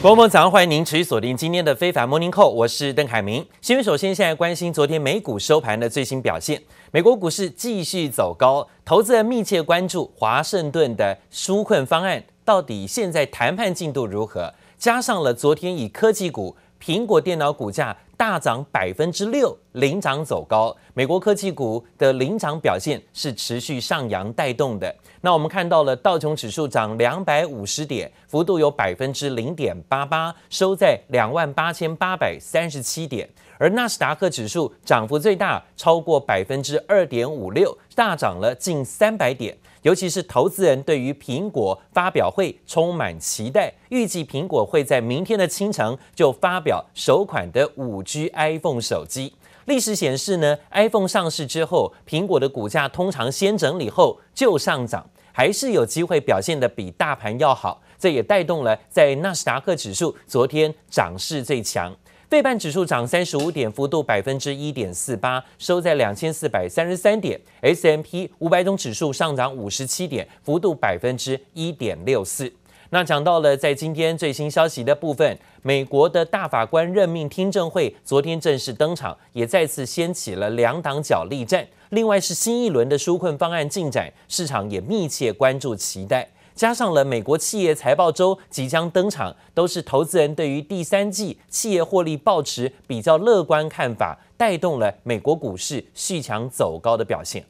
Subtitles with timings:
[0.00, 3.44] 各位朋友早上欢迎您持续锁定今天的非凡 Morning Call，我是邓凯明。
[3.60, 16.56] 新闻首先现在关心昨天美股收盘的最新表现，美国股市继续走高，投资人密切关注华盛顿的纾困方案到底现在谈判进度如何，加上了昨天以科技股。
[16.80, 20.72] 苹果电脑股价大涨百分之六，领涨走高。
[20.94, 24.94] 美国科技股的领涨表现是持续上扬带动的。
[25.20, 33.28] 那我们看到了道琼指数涨两百五十点，幅度有百分之零点八八，收在两万八千八百三十七点。
[33.58, 39.56] 而纳斯达克指数涨幅最大，超过百分之二点五六，大涨了近三百点。
[39.82, 49.32] 尤其是投资人对于苹果发表会充满期待，预计苹果会在明天的清晨就发表首款的 5G iPhone 手机。
[49.66, 57.80] 历史显示呢，iPhone 上市之后，苹果的股价通常先整理后就上涨，还是有机会表现的比大盘要好。
[57.96, 61.96] 这也带动了在纳斯达克指数昨天涨势最强。
[62.28, 67.40] 费半指数涨三十五点，幅度百分之一点四八，收在两千四百三十三点。
[67.60, 72.52] ，S M P 五百种指数上涨五十七点，幅度百分之一点六四。
[72.90, 81.66] 那讲到了在今天最新消息的部分，美国的大法官任命听证会昨天正式登场，也再次掀起了两党角力战。
[81.90, 86.26] 另外是新一轮的纾困方案进展，市场也密切关注期待。
[86.54, 97.44] 加上了美国企业财报周即将登场，都是投资人对于第三季企业获利保持比较乐观看法，带动了美国股市续强走高的表现。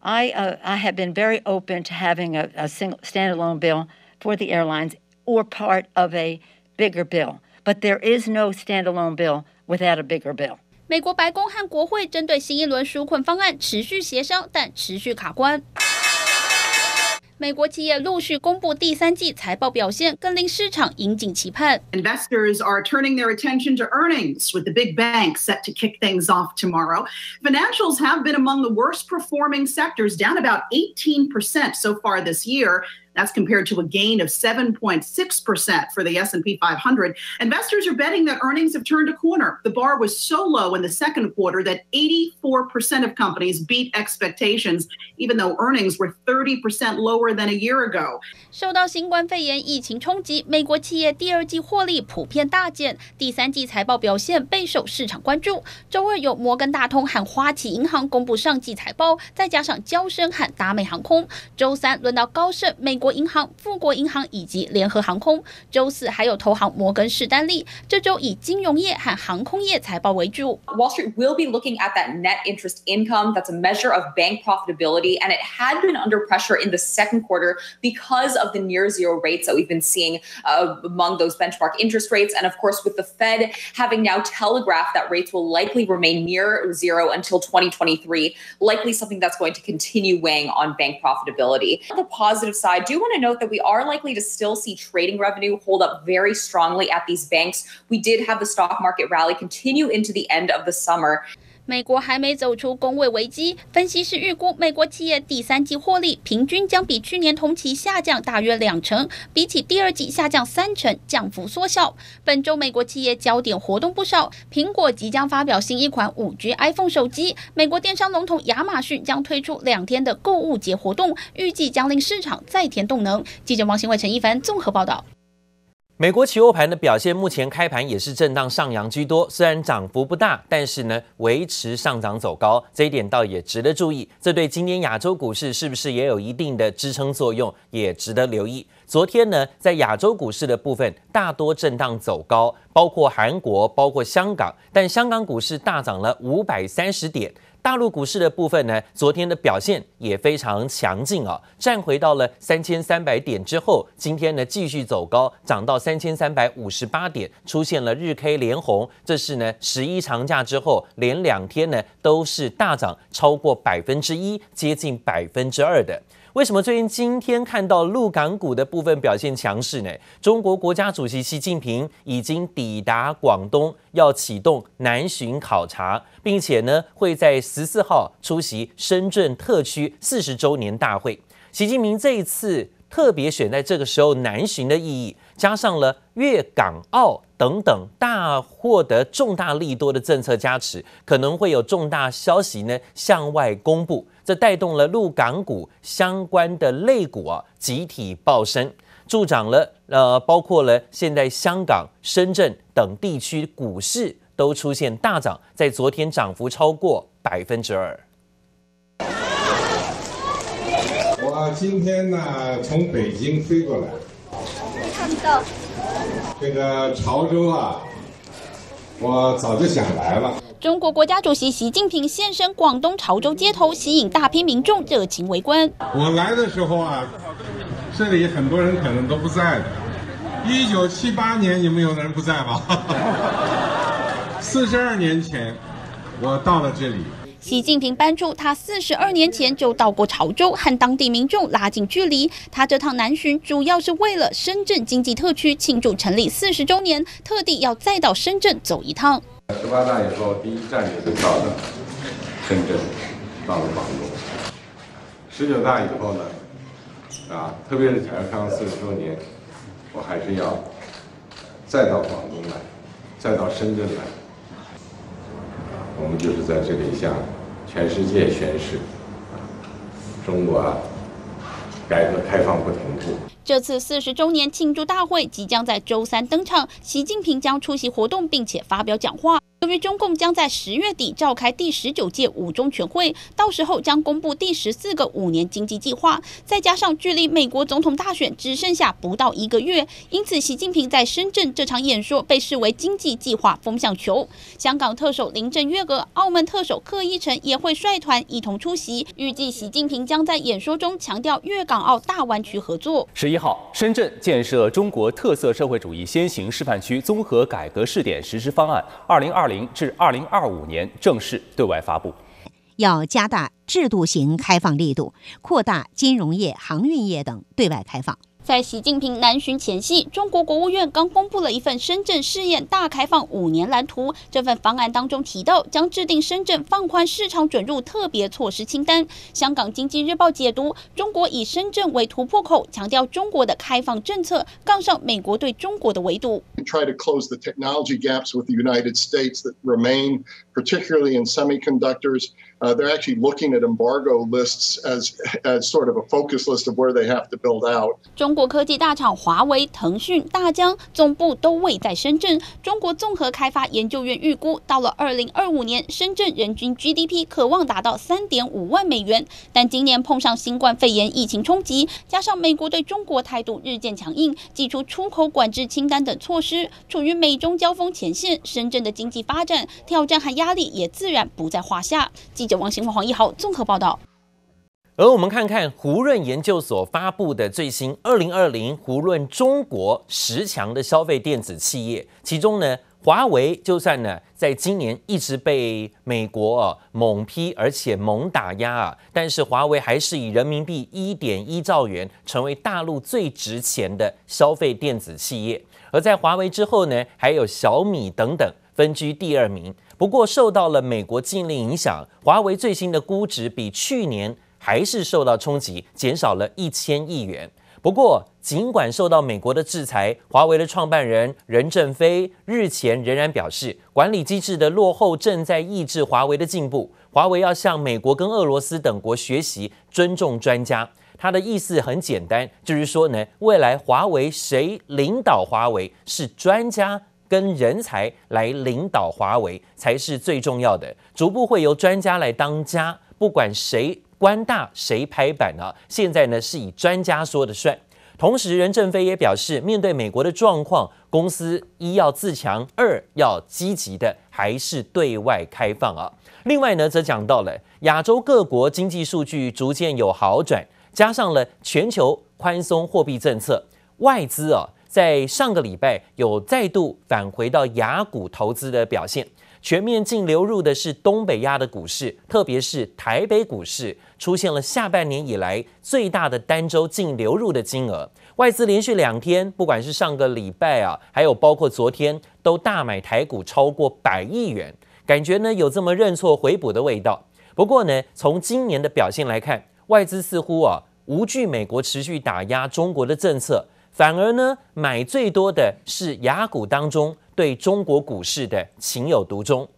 [0.00, 3.86] I, uh, I have been very open to having a, a single standalone bill
[4.23, 6.39] for the airlines or part of a
[6.77, 10.57] bigger bill, but there is no standalone bill without a bigger bill.
[10.87, 15.61] 美国白宫和国会针对新一轮纾困方案持续协商，但持续卡关。
[17.41, 21.79] 美国企业陆续公布第三季财报表现，更令市场引颈期盼。
[21.93, 26.53] Investors are turning their attention to earnings, with the big banks set to kick things off
[26.55, 27.05] tomorrow.
[27.41, 32.83] Financials have been among the worst performing sectors, down about 18% so far this year.
[33.15, 37.17] That's compared to a gain of 7.6% for the S&P 500.
[37.41, 39.59] Investors are betting that earnings have turned a corner.
[39.63, 44.87] The bar was so low in the second quarter that 84% of companies beat expectations,
[45.17, 48.21] even though earnings were 30% lower than a year ago.
[48.51, 55.63] 受到新冠肺炎疫情冲击，美国企业第二季获利普遍大减，第三季财报表现备受市场关注。
[55.89, 61.27] 周二有摩根大通和花旗银行公布上季财报，再加上娇生和达美航空。
[61.57, 63.09] 周三轮到高盛、美 国。
[63.09, 67.65] 国银行、富国银行以及联合航空，周四还有投行摩根士丹利。
[67.87, 70.59] 这周以金融业和航空业财报为主。
[70.67, 73.33] Wall Street will be looking at that net interest income.
[73.33, 77.23] That's a measure of bank profitability, and it had been under pressure in the second
[77.23, 81.79] quarter because of the near zero rates that we've been seeing uh, among those benchmark
[81.79, 82.35] interest rates.
[82.37, 86.71] And of course, with the Fed having now telegraphed that rates will likely remain near
[86.73, 91.79] zero until 2023, likely something that's going to continue weighing on bank profitability.
[91.89, 94.76] On the positive side, do want to note that we are likely to still see
[94.76, 97.64] trading revenue hold up very strongly at these banks.
[97.88, 101.24] We did have the stock market rally continue into the end of the summer.
[101.66, 111.96] 美国还没走出工位危机，分析师预估美国企业第三季获利平均将比去年同期下降大约两成，比起第二季下降三成，降幅缩小。
[112.22, 123.24] 本周美国企业焦点活动不少，苹果即将发表新一款 5G iPhone 手机，美国电商龙头亚马逊将推出两天的购物节活动，预计将令市场再添动能。
[123.46, 125.02] 记者王新伟、陈一凡综合报道。
[125.96, 134.08] 美国期货盘的表现，目前开盘也是震荡上扬居多，虽然涨幅不大，但是呢维持上涨走高，这一点倒也值得注意。
[134.20, 138.66] 这对今天亚洲股市是不是也有一定的支撑作用，也值得留意。
[138.84, 147.32] 昨天呢，在亚洲股市的部分，大多震荡走高，包括韩国，包括香港，但香港股市大涨了五百三十点。
[147.64, 165.98] 大陆股市的部分呢，昨天的表现也非常强劲啊，站回到了三千三百点之后，今天呢继续走高，涨到三千三百五十八点，出现了日 K 连红，这是呢十一长假之后连两天呢都是大涨超过百分之一，接近百分之二的。
[166.34, 169.90] 为什么最近今天看到陆港股的部分表现强势呢？
[170.20, 181.16] 中国国家主席习近平已经抵达广东，要启动南巡考察，并且呢会在十四号出席深圳特区四十周年大会。
[181.52, 194.06] 习近平这一次特别选在这个时候南巡的意义，加上了粤港澳等等大获得重大利多的政策加持，可能会有重大消息呢向外公布。
[194.24, 198.72] 这带动了陆港股相关的类股啊集体暴升。
[199.06, 208.00] 助长了呃，包括了现在香港、深圳等地区股市都出现大涨，在昨天涨幅超过百分之二。
[211.20, 213.88] 我今天呢从北京飞过来，
[214.94, 215.42] 看到
[216.44, 217.80] 这个潮州啊，
[219.00, 220.30] 我早就想来了。
[220.60, 225.70] 中国国家主席习近平现身广东潮州街头，吸引大批民众热情围观。
[225.94, 227.02] 我来的时候啊，
[227.96, 229.64] 这里很多人可能都不在的。
[230.46, 232.60] 一九七八年你们有人不在吧？
[234.38, 235.56] 四十二年前，
[236.20, 236.96] 我到了这里。
[237.44, 242.30] 习近平搬出他四十二年前就到过潮州，和当地民众拉近距离。
[242.50, 249.20] 他这趟南巡主要是为了深圳经济特区庆祝成立四十周年，特地要再到深圳走一趟。
[249.60, 251.54] 十八大以后，第一站就是到了
[252.48, 252.78] 深圳，
[253.46, 254.08] 到了广东。
[255.30, 256.24] 十九大以后呢，
[257.28, 259.18] 啊，特别是改革开放四十周年，
[259.92, 260.64] 我还是要
[261.66, 262.56] 再到广东来，
[263.18, 264.23] 再到深圳来。
[266.02, 267.14] 我们就是在这里向
[267.66, 268.78] 全世界宣誓，
[270.26, 270.76] 中国啊，
[271.88, 273.33] 改革开放不停步。
[273.44, 279.38] 这次四十周年庆祝大会即将在周三登场，习近平将出席活动并且发表讲话。
[279.60, 294.28] 由于中共将在十月底召开第十九届五中全会，到时候将公布第十四个五年经济计划，再加上距离美国总统大选只剩下不到一个月，因此习近平在深圳这场演说被视为经济计划风向球。
[294.58, 299.06] 香港特首林郑月娥、澳门特首贺一诚也会率团一同出席。
[299.16, 303.08] 预计习近平将在演说中强调粤港澳大湾区合作。
[303.14, 309.68] 十一一号，深圳建设中国特色社会主义先行示范区综合改革试点实施方案（二零二零）。
[309.74, 312.14] 至二零二五年正式对外发布，
[312.76, 318.16] 要加大制度型开放力度，扩大金融业、航运业等对外开放。
[318.44, 324.12] 在习近平南巡前夕，中国国务院刚公布了一份深圳试验大开放五年蓝图。
[324.30, 329.06] 这份方案当中提到，将制定深圳放宽市场准入特别措施清单。
[329.32, 336.42] 香港经济日报解读，中国以深圳为突破口，强调中国的开放政策杠上美国对中国的围堵。
[336.66, 342.28] Try to close the technology gaps with the United States that remain, particularly in semiconductors.
[342.60, 345.12] They're actually looking at embargo lists as
[345.42, 347.98] as sort of a focus list of where they have to build out.
[348.16, 352.40] 中国科技大厂华为、腾讯、大疆总部都位在深圳。
[352.62, 359.26] 中国综合开发研究院预估，到了二零二五年，深圳人均 GDP 可望达到三点五万美元。
[359.52, 372.10] 但今年碰上新冠肺炎疫情冲击，加上美国对中国态度日渐强硬，祭出出口管制清单等措施，处于美中交锋前线，深圳的经济发展挑战和压力也自然不在话下。
[372.32, 373.98] 记者王新华、黄一豪综合报道。
[374.96, 395.60] 而我们看看胡润研究所发布的最新二零二零胡润中国十强的消费电子企业，其中呢，华为就算呢在今年一直被美国啊猛批，而且猛打压啊，但是华为还是以人民币一点一兆元成为大陆最值钱的消费电子企业。
[395.90, 399.74] 而在华为之后呢，还有小米等等分居第二名。
[399.96, 404.36] 不过受到了美国禁令影响，华为最新的估值比去年。
[404.56, 407.50] 还是受到冲击，减少了一千亿元。
[407.82, 416.90] 不过，尽管受到美国的制裁，华为的创办人任正非日前仍然表示，管理机制的落后正在抑制华为的进步。
[417.10, 420.88] 华为要向美国跟俄罗斯等国学习，尊重专家。
[421.18, 427.02] 他的意思很简单，就是说呢，未来华为谁领导华为，是专家
[427.34, 430.94] 跟人才来领导华为才是最重要的。
[431.16, 434.00] 逐步会由专家来当家，不管谁。
[434.16, 435.74] 官大谁拍板啊？
[435.88, 437.76] 现在呢是以专家说的算。
[438.16, 446.10] 同时，任正非也表示，面对美国的状况，公司一要自强，二要积极的还是对外开放啊。
[446.44, 453.64] 另外呢，则讲到了亚洲各国经济数据逐渐有好转，加上了全球宽松货币政策，
[453.98, 459.26] 外资啊在上个礼拜有再度返回到亚股投资的表现。
[459.60, 468.08] 全面净流入的是东北亚的股市，特别是台北股市出现了下半年以来最大的单周净流入的金额。
[468.36, 474.72] 外资连续两天，不管是上个礼拜啊，还有包括昨天，都大买台股超过百亿元，
[475.04, 477.20] 感觉呢有这么认错回补的味道。
[477.56, 487.16] 不过呢，从今年的表现来看，外资似乎啊无惧美国持续打压中国的政策，反而呢买最多的是雅股当中。
[487.36, 489.68] 对中国股市的情有独钟，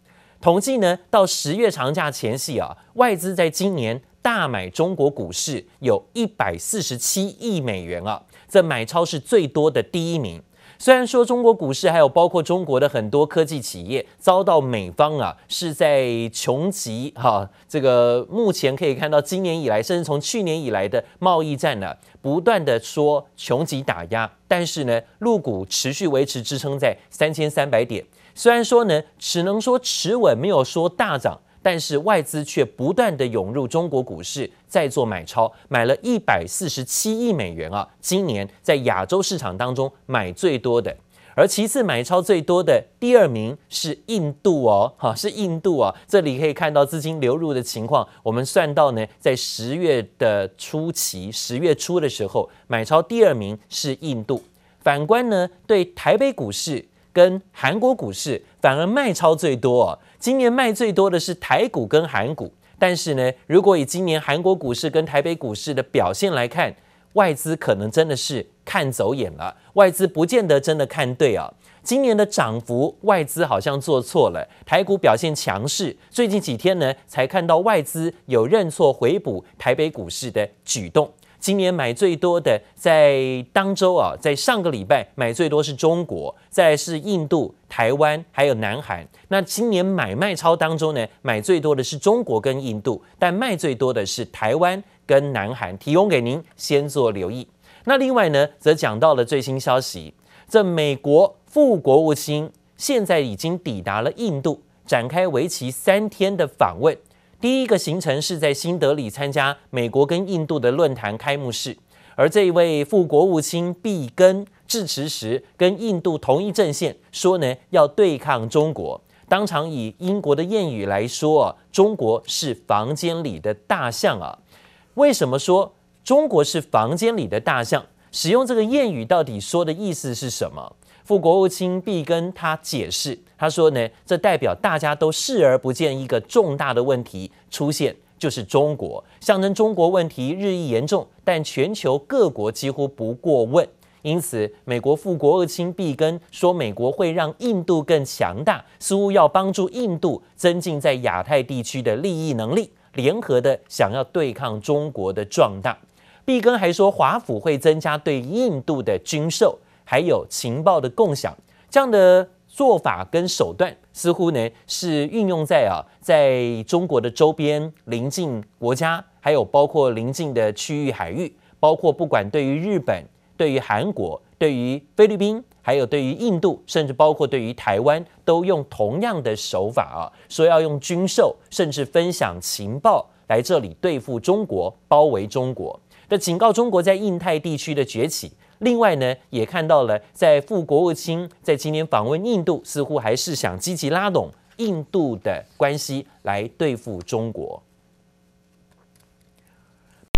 [0.43, 10.43] 统计呢，到十月长假前夕啊，外资在今年大买中国股市有一百四十七亿美元啊，这买超是最多的第一名。
[10.79, 28.05] 虽然说中国股市还有包括中国的很多科技企业遭到美方啊是在穷极哈，这个目前可以看到今年以来，甚至从去年以来的贸易战呢、不断的说穷极打压，但是呢，陆股持续维持支撑在三千三百点。
[28.35, 31.41] 虽然说呢，只能说持稳，没有说大涨。
[31.67, 37.89] 但是外资却不断的涌入中国股市，在做买超，买了一百四十七亿美元啊！
[38.01, 40.97] 今年在亚洲市场当中买最多的，
[41.35, 45.93] 而其次买超最多的第二名是印度哦，哈，是印度啊！
[46.07, 54.41] 这里可以看到资金流入的情况，我们算到呢，在十月的初期，十月初的时候，买超第二名是印度。
[54.79, 59.99] 反观呢，对台北股市跟韩国股市，反而卖超最多哦。
[60.19, 66.77] 今年卖最多的是台股跟韩股，但是呢，如果以今年韩国股市跟台北股市的表现来看，
[67.15, 71.51] 外资可能真的是看走眼了，外资不见得真的看对啊。
[71.83, 81.11] 今年的涨幅，外资好像做错了，台股表现强势，最近几天呢，才看到外资有认错回补台北股市的举动。
[81.47, 89.07] 今年买最多的在当周啊，在上个礼拜买最多是中国，再是印度、台湾还有南韩。
[89.29, 95.79] 那今年买卖超当中呢，买最多的是中国跟印度，但卖最多的是台湾跟南韩。
[95.79, 97.47] 提供给您先做留意。
[97.85, 100.13] 那另外呢，则讲到了最新消息，
[100.49, 106.99] 这美国副国务卿现在已经抵达了印度，展开为期三天的访问。
[107.39, 111.77] 第一个行程是在新德里参加美国跟印度的论坛开幕式，
[112.15, 119.01] 而这一位副国务卿毕根致辞时跟印度同一阵线，说呢要对抗中国。
[119.29, 124.39] 当场以英国的谚语来说啊，中国是房间里的大象啊。
[124.95, 127.85] 为什么说中国是房间里的大象？
[128.13, 130.75] 使用这个谚语到底说的意思是什么？
[131.07, 143.65] 副国务卿毕根他解释，他说呢，这代表大家都视而不见一个重大的问题出现，就是中国，象征中国问题日益严重，但全球各国几乎不过问。
[144.03, 155.79] 因此，美国副国务卿毕根说，美国会让印度更强大，似乎要帮助印度增进在亚太地区的利益能力，联合的想要对抗中国的壮大。
[156.25, 159.57] 毕根还说，华府会增加对印度的军售。
[159.89, 161.33] 还有情报的共享，
[161.71, 173.05] 这样的做法跟手段，似乎呢是运用在啊，在中国的周边邻近国家，还有包括邻近的区域海域，包括不管对于日本、
[173.37, 185.79] 对于韩国、对于菲律宾，还有对于印度，甚至包括对于台湾，都用同样的手法啊，说要用军售，甚至分享情报来这里对付中国，包围中国，
[186.09, 188.33] 的警告中国在印太地区的崛起。
[188.59, 197.63] 另外呢，也看到了，在副国务卿在今年访问印度，似乎还是想积极拉拢印度的关系来对付中国。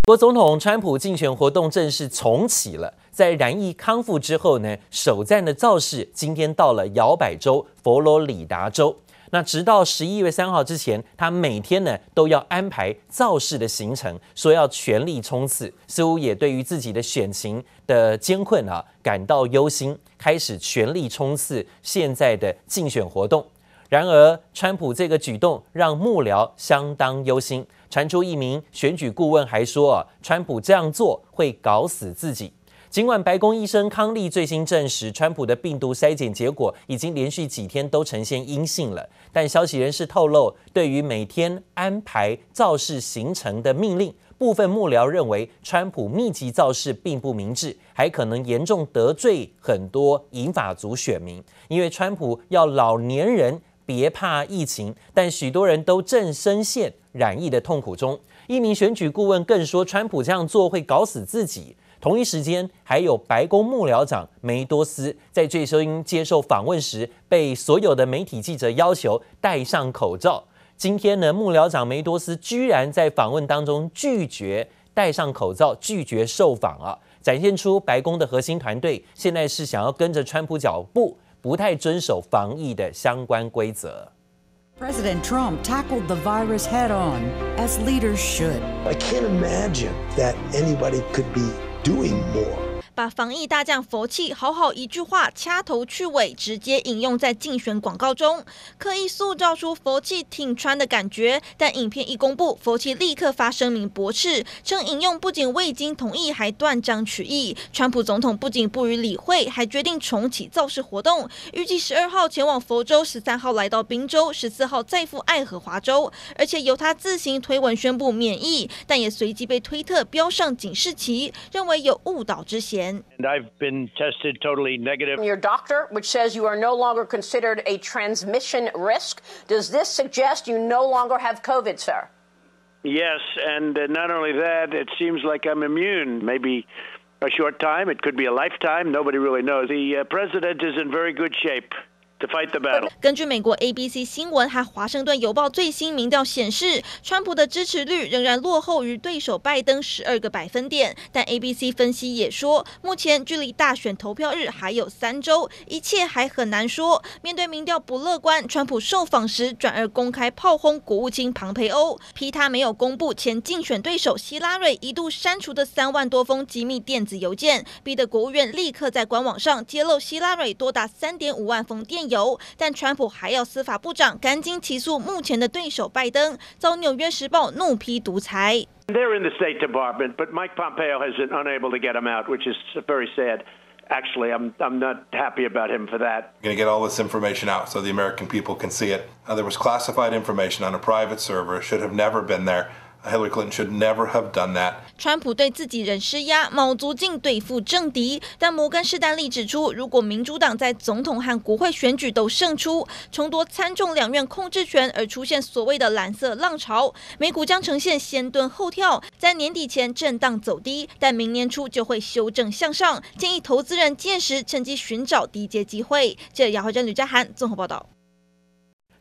[0.05, 8.95] 国总统川普竞选活动正式重启了，在染疫康复之后呢，首站的造势今天到了摇摆州佛罗里达州。
[9.31, 23.45] 那直到十一月三号之前，他每天呢都要安排造势的行程，说要全力冲刺，似乎也对于自己的选情的艰困啊感到忧心，开始全力冲刺现在的竞选活动。
[23.87, 32.53] 然而，川普这个举动让幕僚相当忧心，传出一名选举顾问还说啊，川普这样做会搞死自己。
[32.89, 58.19] 尽管白宫医生康利最新证实，川普的病毒筛检结果已经连续几天都呈现阴性了，但消息人士透露，对于每天安排造势行程的命令，部分幕僚认为川普密集造势并不明智，还可能严重得罪很多银发族选民，因为川普要老年人别怕疫情，但许多人都正深陷染疫的痛苦中。
[58.47, 61.75] 一名选举顾问更说，川普这样做会搞死自己。
[62.01, 70.45] 同一时间，还有白宫幕僚长梅多斯在最新接受访问时，被所有的媒体记者要求戴上口罩。
[70.77, 84.09] 今天呢，幕僚长梅多斯居然在访问当中拒绝戴上口罩，拒绝受访啊，展现出白宫的核心团队现在是想要跟着川普脚步，不太遵守防疫的相关规则。
[84.79, 87.19] President Trump tackled the virus head on,
[87.57, 88.61] as leaders should.
[88.85, 91.51] I can't imagine that anybody could be
[91.89, 92.58] doing more.
[92.99, 98.43] 把防疫大将佛气好好一句话掐头去尾，直接引用在竞选广告中，
[98.77, 101.41] 刻意塑造出佛气挺川的感觉。
[101.55, 107.55] 但影片一公布，佛气立刻发声明驳斥，称引用不仅未经同意，还断章取义。
[107.71, 122.88] 川普总统不仅不予理会，还决定重启造势活动，预计十二号前往佛州，十三号来到宾州，十四号再赴爱荷华州，而且由他自行推文宣布免疫，但也随即被推特标上警示旗，认为有误导之嫌。
[122.89, 125.23] And I've been tested totally negative.
[125.23, 130.47] Your doctor, which says you are no longer considered a transmission risk, does this suggest
[130.47, 132.07] you no longer have COVID, sir?
[132.83, 136.25] Yes, and uh, not only that, it seems like I'm immune.
[136.25, 136.65] Maybe
[137.21, 138.91] a short time, it could be a lifetime.
[138.91, 139.67] Nobody really knows.
[139.67, 141.73] The uh, president is in very good shape.
[142.19, 142.89] To fight the battle.
[142.99, 150.93] 根据美国 ABC 新闻和华盛顿邮报最新民调显示，川普的支持率仍然落后于对手拜登十二个百分点。
[151.13, 157.01] 但 ABC 分析也说，目前距离大选投票日还有三周，一切还很难说。
[157.21, 178.66] 面对民调不乐观，川普受访时转而公开炮轰国务卿庞培欧，批他没有公布前竞选对手希拉蕊一度删除的三万多封机密电子邮件，逼得国务院立刻在官网上揭露希拉蕊多达三点五万封电邮，但川普还要司法部长赶紧起诉目前的对手拜登，遭纽约时报怒批独裁。
[178.86, 182.46] They're in the State Department, but Mike Pompeo has been unable to get him out, which
[182.46, 182.56] is
[182.86, 183.44] very sad.
[183.88, 186.34] Actually, I'm I'm not happy about him for that.
[186.42, 189.08] Going to get all this information out so the American people can see it.
[189.26, 191.58] Uh, there was classified information on a private server.
[191.58, 192.70] It should have never been there.
[193.06, 194.80] Hillary Clinton should never have done that.
[194.99, 198.21] 川普对自己人施压，卯足劲对付政敌。
[198.37, 213.01] 但摩根士丹利指出，如果民主党在总统和国会选举都胜出，重夺参众两院控制权，而出现所谓的蓝色浪潮，美股将呈现先蹲后跳，在年底前震荡走低，但明年初就会修正向上。
[213.17, 216.17] 建议投资人届时趁机寻找低阶机会。
[216.33, 217.89] 记者姚慧珍、吕家涵综合报道。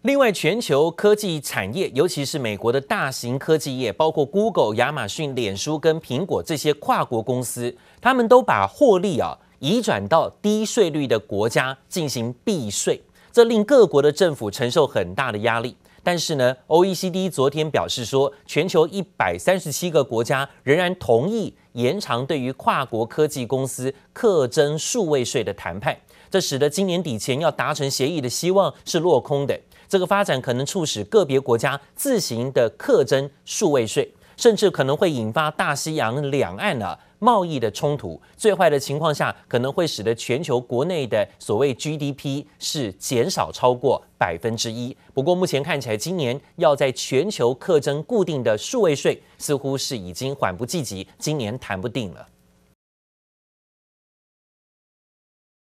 [0.02, 13.02] 另外，全球科技产业，尤其是美国的大型科技业，包括 Google、亚马逊、脸书跟苹果这些跨国公司，他们都把获利啊移转到低税率的国家进行避税，
[13.32, 15.76] 这令各国的政府承受很大的压力。
[16.04, 25.94] 但是呢，OECD 昨天表示说，全球一百三十七个国家仍然同意延长对于跨国科技公司课征数位税的谈判，
[26.30, 29.58] 这使得今年底前要达成协议的希望是落空的。
[29.88, 38.20] 这个发展可能促使个别国家自行的课征数位税，甚至可能会引发大西洋两岸啊贸易的冲突。
[38.36, 44.94] 最坏的情况下，可能会使得全球国内的所谓 GDP 是减少超过百分之一。
[45.14, 52.26] 不过目前看起来，今年要在全球课征固定的数位税，似乎是已经缓不济急，今年谈不定了。